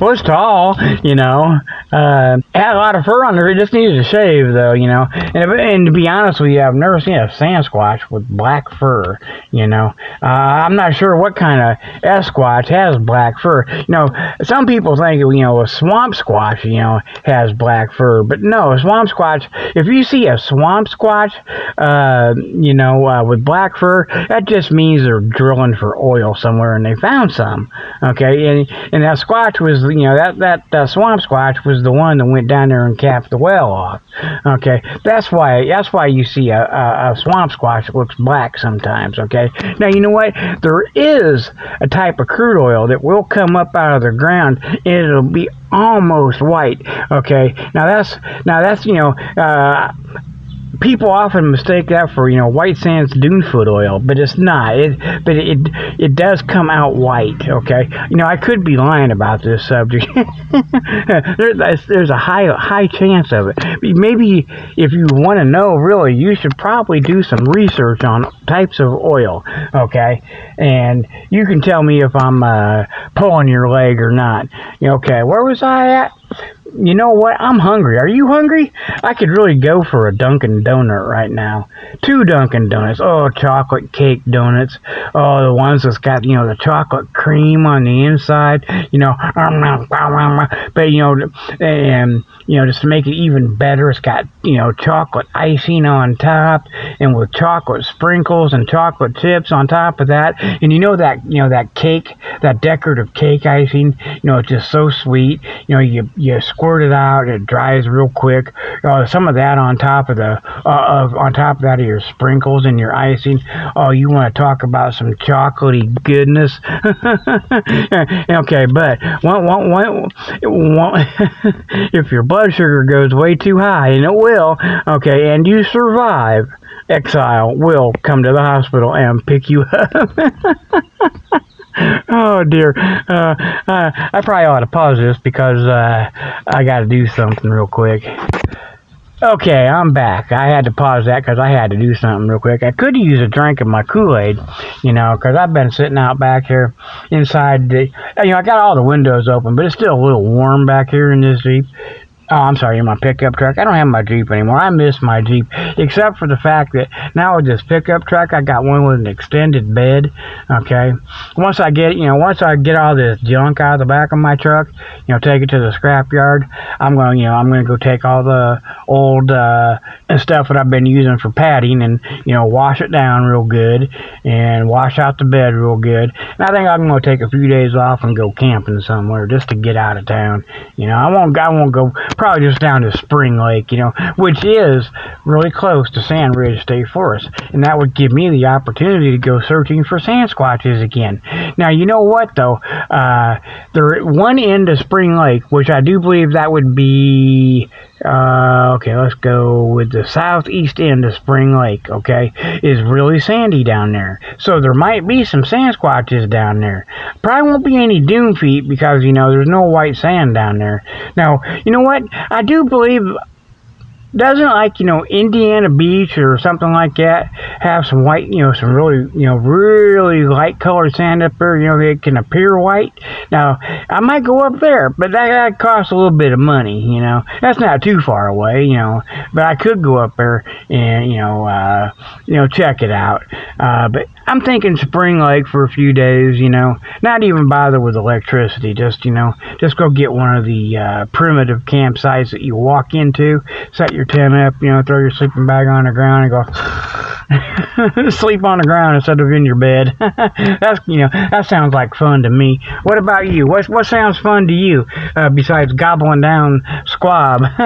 was 0.00 0.22
tall, 0.22 0.76
you 1.02 1.14
know. 1.14 1.58
Uh, 1.92 2.38
had 2.54 2.74
a 2.74 2.78
lot 2.78 2.96
of 2.96 3.04
fur 3.04 3.24
on 3.24 3.36
there. 3.36 3.48
It 3.50 3.58
just 3.58 3.72
needed 3.72 3.96
to 3.96 4.04
shave, 4.04 4.52
though, 4.52 4.72
you 4.72 4.86
know. 4.86 5.06
And, 5.12 5.52
and 5.60 5.86
to 5.86 5.92
be 5.92 6.08
honest 6.08 6.40
with 6.40 6.50
you, 6.50 6.60
I've 6.60 6.74
never 6.74 7.00
seen 7.00 7.14
a 7.14 7.28
Sasquatch 7.28 8.10
with 8.10 8.28
black 8.28 8.70
fur, 8.78 9.18
you 9.50 9.66
know. 9.66 9.94
Uh, 10.22 10.26
I'm 10.26 10.76
not 10.76 10.94
sure 10.94 11.16
what 11.16 11.36
kind 11.36 11.60
of 11.60 12.02
Sasquatch 12.02 12.68
has 12.68 12.96
black 12.98 13.38
fur. 13.38 13.64
You 13.68 13.84
know, 13.88 14.08
some 14.42 14.66
people 14.66 14.96
think, 14.96 15.20
you 15.20 15.42
know, 15.42 15.62
a 15.62 15.68
swamp 15.68 16.14
squatch, 16.14 16.64
you 16.64 16.78
know, 16.78 17.00
has 17.24 17.52
black 17.52 17.92
fur. 17.92 18.22
But 18.22 18.42
no, 18.42 18.72
a 18.72 18.78
swamp 18.78 19.08
squatch, 19.08 19.48
if 19.74 19.86
you 19.86 20.04
see 20.04 20.26
a 20.26 20.38
swamp 20.38 20.88
squatch, 20.88 21.32
uh, 21.78 22.34
you 22.36 22.74
know, 22.74 23.06
uh, 23.06 23.24
with 23.24 23.44
black 23.44 23.76
fur, 23.76 24.06
that 24.28 24.46
just 24.46 24.70
means 24.70 25.02
they're 25.02 25.20
drilling 25.20 25.74
for 25.76 25.96
oil 25.96 26.34
somewhere 26.34 26.76
and 26.76 26.84
they 26.84 26.94
found 26.96 27.32
some. 27.32 27.70
Okay, 28.02 28.46
and 28.46 28.70
and 28.92 29.02
that 29.02 29.18
squatch 29.18 29.60
was, 29.66 29.82
you 29.82 30.04
know, 30.04 30.16
that 30.16 30.38
that 30.38 30.74
uh, 30.74 30.86
swamp 30.86 31.20
squatch 31.20 31.64
was 31.64 31.82
the 31.82 31.92
one 31.92 32.18
that 32.18 32.26
went 32.26 32.48
down 32.48 32.68
there 32.68 32.86
and 32.86 32.98
capped 32.98 33.30
the 33.30 33.38
well 33.38 33.70
off. 33.70 34.02
Okay, 34.46 34.82
that's 35.04 35.30
why 35.30 35.66
that's 35.66 35.92
why 35.92 36.06
you 36.06 36.24
see 36.24 36.50
a, 36.50 36.62
a, 36.62 37.12
a 37.12 37.16
swamp 37.16 37.52
squatch 37.52 37.86
that 37.86 37.94
looks 37.94 38.14
black 38.14 38.58
sometimes. 38.58 39.18
Okay, 39.18 39.50
now 39.78 39.88
you 39.88 40.00
know 40.00 40.10
what? 40.10 40.34
There 40.62 40.84
is 40.94 41.50
a 41.80 41.88
type 41.88 42.20
of 42.20 42.28
crude 42.28 42.60
oil 42.60 42.86
that 42.88 43.02
will 43.02 43.24
come 43.24 43.56
up 43.56 43.74
out 43.74 43.96
of 43.96 44.02
the 44.02 44.16
ground 44.16 44.60
and 44.64 44.86
it'll 44.86 45.22
be 45.22 45.48
almost 45.72 46.40
white. 46.40 46.80
Okay, 47.10 47.54
now 47.74 47.86
that's 47.86 48.16
now 48.44 48.62
that's 48.62 48.86
you 48.86 48.94
know. 48.94 49.10
Uh, 49.36 49.92
people 50.80 51.10
often 51.10 51.50
mistake 51.50 51.88
that 51.88 52.10
for 52.14 52.28
you 52.28 52.36
know 52.36 52.48
white 52.48 52.76
sands 52.76 53.12
dune 53.12 53.42
foot 53.42 53.68
oil, 53.68 53.98
but 53.98 54.18
it's 54.18 54.36
not. 54.36 54.78
It 54.78 54.98
but 55.24 55.36
it 55.36 55.58
it 55.98 56.14
does 56.14 56.42
come 56.42 56.70
out 56.70 56.96
white. 56.96 57.48
Okay, 57.48 57.88
you 58.10 58.16
know 58.16 58.26
I 58.26 58.36
could 58.36 58.64
be 58.64 58.76
lying 58.76 59.10
about 59.10 59.42
this 59.42 59.66
subject. 59.66 60.06
there's, 61.38 61.86
there's 61.86 62.10
a 62.10 62.16
high 62.16 62.46
high 62.56 62.86
chance 62.86 63.32
of 63.32 63.48
it. 63.48 63.56
Maybe 63.82 64.46
if 64.76 64.92
you 64.92 65.06
want 65.10 65.38
to 65.38 65.44
know 65.44 65.74
really, 65.74 66.14
you 66.14 66.34
should 66.34 66.56
probably 66.58 67.00
do 67.00 67.22
some 67.22 67.44
research 67.44 68.04
on 68.04 68.30
types 68.46 68.80
of 68.80 68.88
oil. 68.88 69.44
Okay, 69.74 70.22
and 70.58 71.06
you 71.30 71.46
can 71.46 71.60
tell 71.60 71.82
me 71.82 72.02
if 72.02 72.14
I'm 72.14 72.42
uh, 72.42 72.84
pulling 73.14 73.48
your 73.48 73.68
leg 73.68 74.00
or 74.00 74.10
not. 74.10 74.48
Okay, 74.82 75.22
where 75.22 75.44
was 75.44 75.62
I 75.62 76.04
at? 76.04 76.12
you 76.78 76.94
know 76.94 77.10
what? 77.10 77.40
I'm 77.40 77.58
hungry. 77.58 77.98
Are 77.98 78.08
you 78.08 78.26
hungry? 78.26 78.72
I 79.02 79.14
could 79.14 79.28
really 79.28 79.58
go 79.58 79.82
for 79.82 80.08
a 80.08 80.16
Dunkin' 80.16 80.55
Donut 80.64 81.06
right 81.06 81.30
now. 81.30 81.68
Two 82.02 82.24
Dunkin' 82.24 82.68
Donuts. 82.68 83.00
Oh, 83.02 83.28
chocolate 83.30 83.92
cake 83.92 84.22
donuts. 84.28 84.78
Oh, 85.14 85.44
the 85.44 85.54
ones 85.54 85.82
that's 85.82 85.98
got, 85.98 86.24
you 86.24 86.34
know, 86.34 86.46
the 86.46 86.56
chocolate 86.56 87.12
cream 87.12 87.66
on 87.66 87.84
the 87.84 88.04
inside. 88.04 88.64
You 88.90 88.98
know, 88.98 89.14
but, 90.74 90.90
you 90.90 90.98
know, 90.98 91.16
and, 91.60 92.24
you 92.46 92.58
know, 92.58 92.66
just 92.66 92.82
to 92.82 92.86
make 92.86 93.06
it 93.06 93.14
even 93.14 93.56
better, 93.56 93.90
it's 93.90 94.00
got, 94.00 94.26
you 94.42 94.56
know, 94.56 94.72
chocolate 94.72 95.26
icing 95.34 95.84
on 95.84 96.16
top 96.16 96.66
and 97.00 97.16
with 97.16 97.32
chocolate 97.32 97.84
sprinkles 97.84 98.52
and 98.52 98.68
chocolate 98.68 99.16
chips 99.16 99.52
on 99.52 99.66
top 99.66 100.00
of 100.00 100.08
that. 100.08 100.34
And 100.62 100.72
you 100.72 100.78
know 100.78 100.96
that, 100.96 101.24
you 101.30 101.42
know, 101.42 101.48
that 101.48 101.74
cake, 101.74 102.08
that 102.42 102.60
decorative 102.60 103.14
cake 103.14 103.46
icing, 103.46 103.98
you 104.04 104.20
know, 104.24 104.38
it's 104.38 104.48
just 104.48 104.70
so 104.70 104.90
sweet. 104.90 105.40
You 105.66 105.76
know, 105.76 105.80
you, 105.80 106.10
you 106.16 106.40
squirt 106.40 106.82
it 106.82 106.92
out, 106.92 107.28
it 107.28 107.46
dries 107.46 107.88
real 107.88 108.10
quick. 108.14 108.52
Uh, 108.84 109.06
some 109.06 109.28
of 109.28 109.34
that 109.34 109.58
on 109.58 109.76
top 109.76 110.08
of 110.08 110.16
the 110.16 110.40
uh, 110.66 111.04
of 111.04 111.14
on 111.14 111.32
top 111.32 111.56
of 111.56 111.62
that 111.62 111.80
of 111.80 111.86
your 111.86 112.00
sprinkles 112.00 112.66
and 112.66 112.78
your 112.78 112.94
icing. 112.94 113.40
Oh, 113.74 113.90
you 113.90 114.08
want 114.08 114.34
to 114.34 114.38
talk 114.38 114.62
about 114.62 114.94
some 114.94 115.14
chocolatey 115.14 116.02
goodness? 116.02 116.60
okay, 118.30 118.66
but 118.66 118.98
one, 119.22 119.46
one, 119.46 119.70
one, 119.70 120.08
one, 120.42 121.06
if 121.92 122.12
your 122.12 122.22
blood 122.36 122.52
sugar 122.52 122.84
goes 122.84 123.14
way 123.14 123.34
too 123.34 123.56
high, 123.56 123.88
and 123.88 124.04
it 124.04 124.12
will, 124.12 124.58
okay, 124.86 125.30
and 125.30 125.46
you 125.46 125.64
survive 125.64 126.48
exile 126.86 127.56
will 127.56 127.92
come 128.02 128.22
to 128.22 128.32
the 128.32 128.42
hospital 128.42 128.94
and 128.94 129.24
pick 129.24 129.48
you 129.48 129.62
up. 129.62 130.10
oh 132.10 132.44
dear. 132.44 132.74
Uh, 132.76 133.34
uh, 133.66 133.90
I 134.12 134.20
probably 134.22 134.44
ought 134.44 134.60
to 134.60 134.66
pause 134.66 134.98
this 134.98 135.16
because 135.16 135.66
uh, 135.66 136.10
I 136.46 136.64
got 136.64 136.80
to 136.80 136.86
do 136.86 137.06
something 137.06 137.50
real 137.50 137.66
quick. 137.66 138.04
Okay, 139.22 139.66
I'm 139.66 139.94
back. 139.94 140.30
I 140.30 140.48
had 140.48 140.66
to 140.66 140.72
pause 140.72 141.06
that 141.06 141.22
because 141.22 141.38
I 141.38 141.48
had 141.48 141.70
to 141.70 141.78
do 141.78 141.94
something 141.94 142.28
real 142.28 142.38
quick. 142.38 142.62
I 142.62 142.70
could 142.70 142.98
use 142.98 143.18
a 143.18 143.28
drink 143.28 143.62
of 143.62 143.66
my 143.66 143.82
Kool-Aid, 143.82 144.38
you 144.82 144.92
know, 144.92 145.16
because 145.16 145.36
I've 145.36 145.54
been 145.54 145.70
sitting 145.70 145.96
out 145.96 146.18
back 146.18 146.44
here 146.44 146.74
inside 147.10 147.70
the, 147.70 147.86
you 148.22 148.30
know, 148.30 148.36
I 148.36 148.42
got 148.42 148.60
all 148.60 148.74
the 148.74 148.82
windows 148.82 149.26
open, 149.26 149.56
but 149.56 149.64
it's 149.64 149.74
still 149.74 149.94
a 149.94 150.02
little 150.04 150.22
warm 150.22 150.66
back 150.66 150.90
here 150.90 151.12
in 151.12 151.22
this 151.22 151.40
Jeep. 151.42 151.64
Oh, 152.28 152.34
I'm 152.34 152.56
sorry, 152.56 152.82
my 152.82 152.96
pickup 153.00 153.36
truck. 153.36 153.56
I 153.58 153.64
don't 153.64 153.74
have 153.74 153.86
my 153.86 154.02
Jeep 154.02 154.30
anymore. 154.30 154.58
I 154.58 154.70
miss 154.70 155.00
my 155.00 155.22
Jeep, 155.22 155.46
except 155.78 156.18
for 156.18 156.26
the 156.26 156.36
fact 156.36 156.72
that 156.72 156.88
now 157.14 157.36
with 157.36 157.46
this 157.46 157.62
pickup 157.62 158.06
truck, 158.06 158.32
I 158.32 158.42
got 158.42 158.64
one 158.64 158.84
with 158.84 159.00
an 159.00 159.06
extended 159.06 159.72
bed. 159.72 160.12
Okay, 160.50 160.92
once 161.36 161.60
I 161.60 161.70
get, 161.70 161.94
you 161.94 162.06
know, 162.06 162.16
once 162.16 162.42
I 162.42 162.56
get 162.56 162.76
all 162.76 162.96
this 162.96 163.20
junk 163.20 163.60
out 163.60 163.74
of 163.74 163.78
the 163.80 163.86
back 163.86 164.12
of 164.12 164.18
my 164.18 164.34
truck, 164.34 164.68
you 165.06 165.14
know, 165.14 165.20
take 165.20 165.42
it 165.42 165.50
to 165.50 165.60
the 165.60 165.72
scrap 165.72 166.12
yard. 166.12 166.44
I'm 166.80 166.96
going, 166.96 167.18
you 167.18 167.26
know, 167.26 167.34
I'm 167.34 167.48
going 167.48 167.64
to 167.64 167.68
go 167.68 167.76
take 167.76 168.04
all 168.04 168.24
the 168.24 168.60
old 168.88 169.30
uh, 169.30 169.78
stuff 170.16 170.48
that 170.48 170.56
I've 170.56 170.70
been 170.70 170.86
using 170.86 171.18
for 171.18 171.30
padding 171.30 171.82
and 171.82 172.00
you 172.24 172.34
know, 172.34 172.46
wash 172.46 172.80
it 172.80 172.90
down 172.90 173.24
real 173.24 173.44
good 173.44 173.88
and 174.24 174.68
wash 174.68 174.98
out 174.98 175.18
the 175.18 175.24
bed 175.24 175.54
real 175.54 175.76
good. 175.76 176.12
And 176.16 176.40
I 176.40 176.46
think 176.46 176.68
I'm 176.68 176.88
going 176.88 177.00
to 177.00 177.08
take 177.08 177.20
a 177.20 177.28
few 177.28 177.46
days 177.48 177.74
off 177.74 178.02
and 178.02 178.16
go 178.16 178.32
camping 178.32 178.80
somewhere 178.80 179.26
just 179.26 179.48
to 179.50 179.56
get 179.56 179.76
out 179.76 179.96
of 179.96 180.06
town. 180.06 180.44
You 180.76 180.88
know, 180.88 180.96
I 180.96 181.10
won't, 181.10 181.38
I 181.38 181.50
won't 181.50 181.72
go 181.72 181.92
probably 182.16 182.48
just 182.48 182.60
down 182.60 182.82
to 182.82 182.96
Spring 182.96 183.38
Lake, 183.38 183.72
you 183.72 183.78
know, 183.78 183.92
which 184.16 184.44
is 184.44 184.88
really 185.24 185.50
close 185.50 185.90
to 185.90 186.02
Sand 186.02 186.36
Ridge 186.36 186.62
State 186.62 186.88
Forest. 186.88 187.28
And 187.52 187.64
that 187.64 187.78
would 187.78 187.94
give 187.94 188.12
me 188.12 188.30
the 188.30 188.46
opportunity 188.46 189.12
to 189.12 189.18
go 189.18 189.40
searching 189.40 189.84
for 189.84 189.98
Sasquatches 189.98 190.82
again. 190.82 191.22
Now, 191.56 191.70
you 191.70 191.86
know 191.86 192.02
what, 192.02 192.34
though? 192.34 192.56
Uh, 192.56 193.38
there 193.74 194.04
one 194.04 194.38
end 194.38 194.68
of 194.68 194.78
Spring 194.78 195.16
Lake, 195.16 195.50
which 195.50 195.70
I 195.70 195.80
do 195.80 196.00
believe 196.00 196.32
that 196.32 196.50
would 196.50 196.74
be 196.74 197.70
uh, 198.04 198.74
okay, 198.74 198.94
let's 198.94 199.14
go 199.14 199.64
with 199.64 199.90
the 199.90 200.06
southeast 200.06 200.80
end 200.80 201.04
of 201.04 201.14
Spring 201.14 201.56
Lake, 201.56 201.88
okay, 201.88 202.32
is 202.62 202.82
really 202.82 203.18
sandy 203.18 203.64
down 203.64 203.92
there. 203.92 204.20
So 204.38 204.60
there 204.60 204.74
might 204.74 205.06
be 205.06 205.24
some 205.24 205.42
Sasquatches 205.42 206.28
down 206.28 206.60
there. 206.60 206.86
Probably 207.22 207.50
won't 207.50 207.64
be 207.64 207.76
any 207.76 208.00
dune 208.00 208.36
feet 208.36 208.68
because, 208.68 209.02
you 209.02 209.12
know, 209.12 209.30
there's 209.30 209.48
no 209.48 209.62
white 209.62 209.96
sand 209.96 210.34
down 210.34 210.58
there. 210.58 210.84
Now, 211.16 211.40
you 211.64 211.72
know 211.72 211.80
what? 211.80 212.02
I 212.12 212.42
do 212.42 212.64
believe 212.64 213.02
doesn't 214.16 214.44
like 214.44 214.80
you 214.80 214.86
know 214.86 215.04
Indiana 215.04 215.68
Beach 215.68 216.16
or 216.18 216.38
something 216.38 216.72
like 216.72 216.96
that 216.96 217.26
have 217.60 217.86
some 217.86 218.04
white 218.04 218.28
you 218.32 218.42
know 218.42 218.52
some 218.52 218.74
really 218.74 219.10
you 219.14 219.26
know 219.26 219.36
really 219.36 220.24
light 220.24 220.58
colored 220.58 220.94
sand 220.94 221.22
up 221.22 221.32
there 221.38 221.58
you 221.58 221.68
know 221.68 221.78
it 221.78 222.02
can 222.02 222.16
appear 222.16 222.58
white? 222.58 222.92
Now 223.30 223.58
I 223.60 224.00
might 224.00 224.24
go 224.24 224.40
up 224.40 224.60
there 224.60 224.90
but 224.90 225.12
that, 225.12 225.28
that 225.28 225.58
costs 225.58 225.92
a 225.92 225.96
little 225.96 226.16
bit 226.16 226.32
of 226.32 226.38
money 226.38 226.80
you 226.80 227.00
know? 227.00 227.22
That's 227.40 227.58
not 227.58 227.82
too 227.82 228.00
far 228.00 228.28
away 228.28 228.64
you 228.64 228.76
know 228.76 229.02
but 229.32 229.44
I 229.44 229.54
could 229.54 229.82
go 229.82 229.96
up 229.98 230.16
there 230.16 230.44
and 230.70 231.10
you 231.10 231.18
know 231.18 231.46
uh, 231.46 231.90
you 232.26 232.34
know 232.34 232.48
check 232.48 232.82
it 232.82 232.90
out. 232.90 233.22
Uh, 233.58 233.88
but 233.88 234.06
I'm 234.26 234.40
thinking 234.40 234.76
Spring 234.76 235.20
Lake 235.20 235.46
for 235.46 235.64
a 235.64 235.68
few 235.68 235.92
days, 235.92 236.40
you 236.40 236.50
know, 236.50 236.76
not 237.02 237.22
even 237.22 237.48
bother 237.48 237.80
with 237.80 237.94
electricity, 237.94 238.74
just, 238.74 239.04
you 239.04 239.12
know, 239.12 239.34
just 239.60 239.76
go 239.76 239.88
get 239.88 240.12
one 240.12 240.36
of 240.36 240.44
the 240.44 240.76
uh, 240.76 241.06
primitive 241.12 241.60
campsites 241.60 242.32
that 242.32 242.42
you 242.42 242.56
walk 242.56 242.94
into, 242.94 243.40
set 243.72 243.92
your 243.92 244.04
tent 244.08 244.34
up, 244.34 244.54
you 244.60 244.70
know, 244.70 244.82
throw 244.86 244.98
your 244.98 245.10
sleeping 245.10 245.46
bag 245.46 245.66
on 245.66 245.84
the 245.84 245.92
ground 245.92 246.24
and 246.24 246.30
go 246.30 246.42
sleep 248.10 248.44
on 248.44 248.58
the 248.58 248.64
ground 248.64 248.96
instead 248.96 249.20
of 249.20 249.30
in 249.32 249.44
your 249.44 249.56
bed. 249.56 249.96
That's 249.98 250.80
you 250.86 250.98
know 250.98 251.08
that 251.12 251.46
sounds 251.46 251.74
like 251.74 251.94
fun 251.94 252.22
to 252.22 252.30
me. 252.30 252.60
What 252.84 252.98
about 252.98 253.28
you? 253.28 253.46
What 253.46 253.68
what 253.68 253.86
sounds 253.86 254.18
fun 254.18 254.46
to 254.46 254.52
you 254.52 254.86
uh, 255.16 255.28
besides 255.30 255.72
gobbling 255.72 256.20
down 256.20 256.62
squab? 256.86 257.40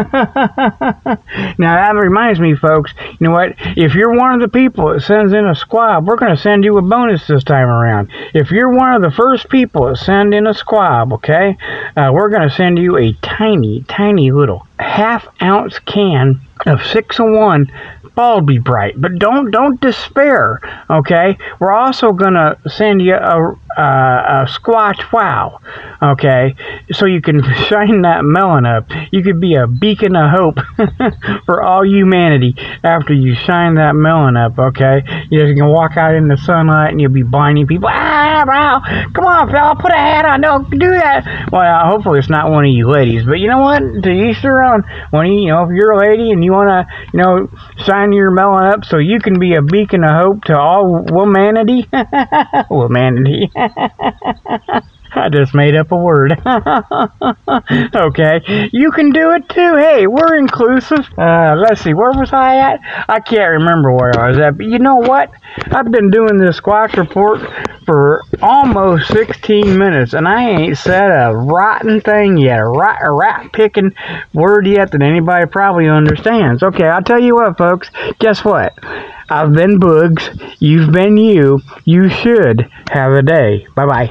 now 1.58 1.76
that 1.76 1.92
reminds 1.94 2.40
me, 2.40 2.54
folks. 2.54 2.92
You 3.18 3.28
know 3.28 3.32
what? 3.32 3.54
If 3.76 3.94
you're 3.94 4.16
one 4.16 4.32
of 4.34 4.40
the 4.40 4.48
people 4.48 4.92
that 4.92 5.02
sends 5.02 5.32
in 5.32 5.46
a 5.46 5.54
squab, 5.54 6.06
we're 6.06 6.16
going 6.16 6.34
to 6.34 6.40
send 6.40 6.64
you 6.64 6.78
a 6.78 6.82
bonus 6.82 7.26
this 7.26 7.44
time 7.44 7.68
around. 7.68 8.10
If 8.34 8.50
you're 8.50 8.70
one 8.70 8.94
of 8.94 9.02
the 9.02 9.10
first 9.10 9.48
people 9.50 9.88
that 9.88 9.96
send 9.96 10.32
in 10.32 10.46
a 10.46 10.54
squab, 10.54 11.12
okay, 11.14 11.56
uh, 11.96 12.10
we're 12.12 12.30
going 12.30 12.48
to 12.48 12.54
send 12.54 12.78
you 12.78 12.96
a 12.96 13.12
tiny, 13.20 13.84
tiny 13.88 14.30
little 14.32 14.66
half 14.80 15.26
ounce 15.42 15.78
can 15.80 16.40
of 16.66 16.84
601 16.84 17.70
Bald 18.14 18.46
Be 18.46 18.58
Bright. 18.58 19.00
But 19.00 19.18
don't 19.18 19.50
don't 19.50 19.80
despair, 19.80 20.60
okay? 20.90 21.38
We're 21.58 21.72
also 21.72 22.12
going 22.12 22.34
to 22.34 22.58
send 22.68 23.00
you 23.02 23.14
a 23.14 23.54
uh, 23.76 24.44
a 24.44 24.48
Squatch 24.48 25.12
Wow. 25.12 25.60
Okay, 26.02 26.54
so 26.92 27.06
you 27.06 27.20
can 27.20 27.42
shine 27.68 28.02
that 28.02 28.24
melon 28.24 28.64
up. 28.64 28.90
You 29.12 29.22
could 29.22 29.40
be 29.40 29.54
a 29.54 29.66
beacon 29.66 30.16
of 30.16 30.30
hope 30.30 30.58
for 31.46 31.62
all 31.62 31.84
humanity 31.86 32.54
after 32.82 33.12
you 33.12 33.34
shine 33.34 33.74
that 33.74 33.94
melon 33.94 34.36
up. 34.36 34.58
Okay, 34.58 35.02
you 35.30 35.40
just 35.40 35.56
can 35.56 35.68
walk 35.68 35.96
out 35.96 36.14
in 36.14 36.28
the 36.28 36.36
sunlight 36.36 36.90
and 36.92 37.00
you'll 37.00 37.12
be 37.12 37.22
blinding 37.22 37.66
people. 37.66 37.88
Ah, 37.92 38.44
wow! 38.46 38.80
Come 39.12 39.24
on, 39.24 39.50
fella, 39.50 39.76
put 39.76 39.92
a 39.92 39.96
hat 39.96 40.24
on. 40.24 40.40
Don't 40.40 40.70
do 40.70 40.90
that. 40.90 41.50
Well, 41.52 41.60
uh, 41.60 41.90
hopefully 41.90 42.18
it's 42.18 42.30
not 42.30 42.50
one 42.50 42.64
of 42.64 42.72
you 42.72 42.88
ladies, 42.88 43.24
but 43.24 43.38
you 43.38 43.48
know 43.48 43.60
what? 43.60 43.80
To 43.80 44.10
each 44.10 44.40
their 44.42 44.62
own. 44.62 44.84
When 45.10 45.26
you, 45.26 45.40
you 45.40 45.48
know, 45.48 45.64
if 45.64 45.70
you're 45.74 45.92
a 45.92 45.98
lady 45.98 46.30
and 46.30 46.44
you 46.44 46.52
wanna, 46.52 46.86
you 47.12 47.20
know, 47.20 47.48
shine 47.84 48.12
your 48.12 48.30
melon 48.30 48.64
up 48.72 48.84
so 48.84 48.98
you 48.98 49.20
can 49.20 49.38
be 49.38 49.54
a 49.54 49.62
beacon 49.62 50.04
of 50.04 50.10
hope 50.10 50.44
to 50.44 50.58
all 50.58 51.04
womanity. 51.04 51.88
womanity. 52.70 53.50
I 55.12 55.28
just 55.28 55.54
made 55.54 55.74
up 55.74 55.90
a 55.92 55.96
word. 55.96 56.32
okay, 57.94 58.68
you 58.72 58.90
can 58.92 59.10
do 59.10 59.32
it 59.32 59.48
too. 59.48 59.76
Hey, 59.76 60.06
we're 60.06 60.36
inclusive. 60.36 61.06
Uh, 61.18 61.56
let's 61.58 61.82
see, 61.82 61.94
where 61.94 62.12
was 62.12 62.32
I 62.32 62.56
at? 62.56 62.80
I 63.08 63.20
can't 63.20 63.58
remember 63.60 63.92
where 63.92 64.18
I 64.18 64.28
was 64.28 64.38
at. 64.38 64.56
But 64.56 64.66
you 64.66 64.78
know 64.78 64.96
what? 64.96 65.32
I've 65.72 65.90
been 65.90 66.10
doing 66.10 66.38
this 66.38 66.56
squash 66.56 66.96
report 66.96 67.40
for 67.84 68.22
almost 68.40 69.08
16 69.08 69.76
minutes, 69.76 70.14
and 70.14 70.28
I 70.28 70.48
ain't 70.50 70.78
said 70.78 71.10
a 71.10 71.34
rotten 71.34 72.00
thing 72.00 72.36
yet, 72.36 72.60
a 72.60 72.68
rat, 72.68 73.00
a 73.02 73.12
rat 73.12 73.52
picking 73.52 73.92
word 74.32 74.66
yet 74.66 74.92
that 74.92 75.02
anybody 75.02 75.46
probably 75.46 75.88
understands. 75.88 76.62
Okay, 76.62 76.86
I'll 76.86 77.02
tell 77.02 77.20
you 77.20 77.34
what, 77.34 77.58
folks. 77.58 77.90
Guess 78.20 78.44
what? 78.44 78.78
I've 79.30 79.52
been 79.54 79.78
Boogs. 79.80 80.22
You've 80.58 80.92
been 80.92 81.16
you. 81.16 81.62
You 81.84 82.08
should 82.10 82.68
have 82.90 83.12
a 83.12 83.22
day. 83.22 83.66
Bye 83.74 83.86
bye. 83.86 84.08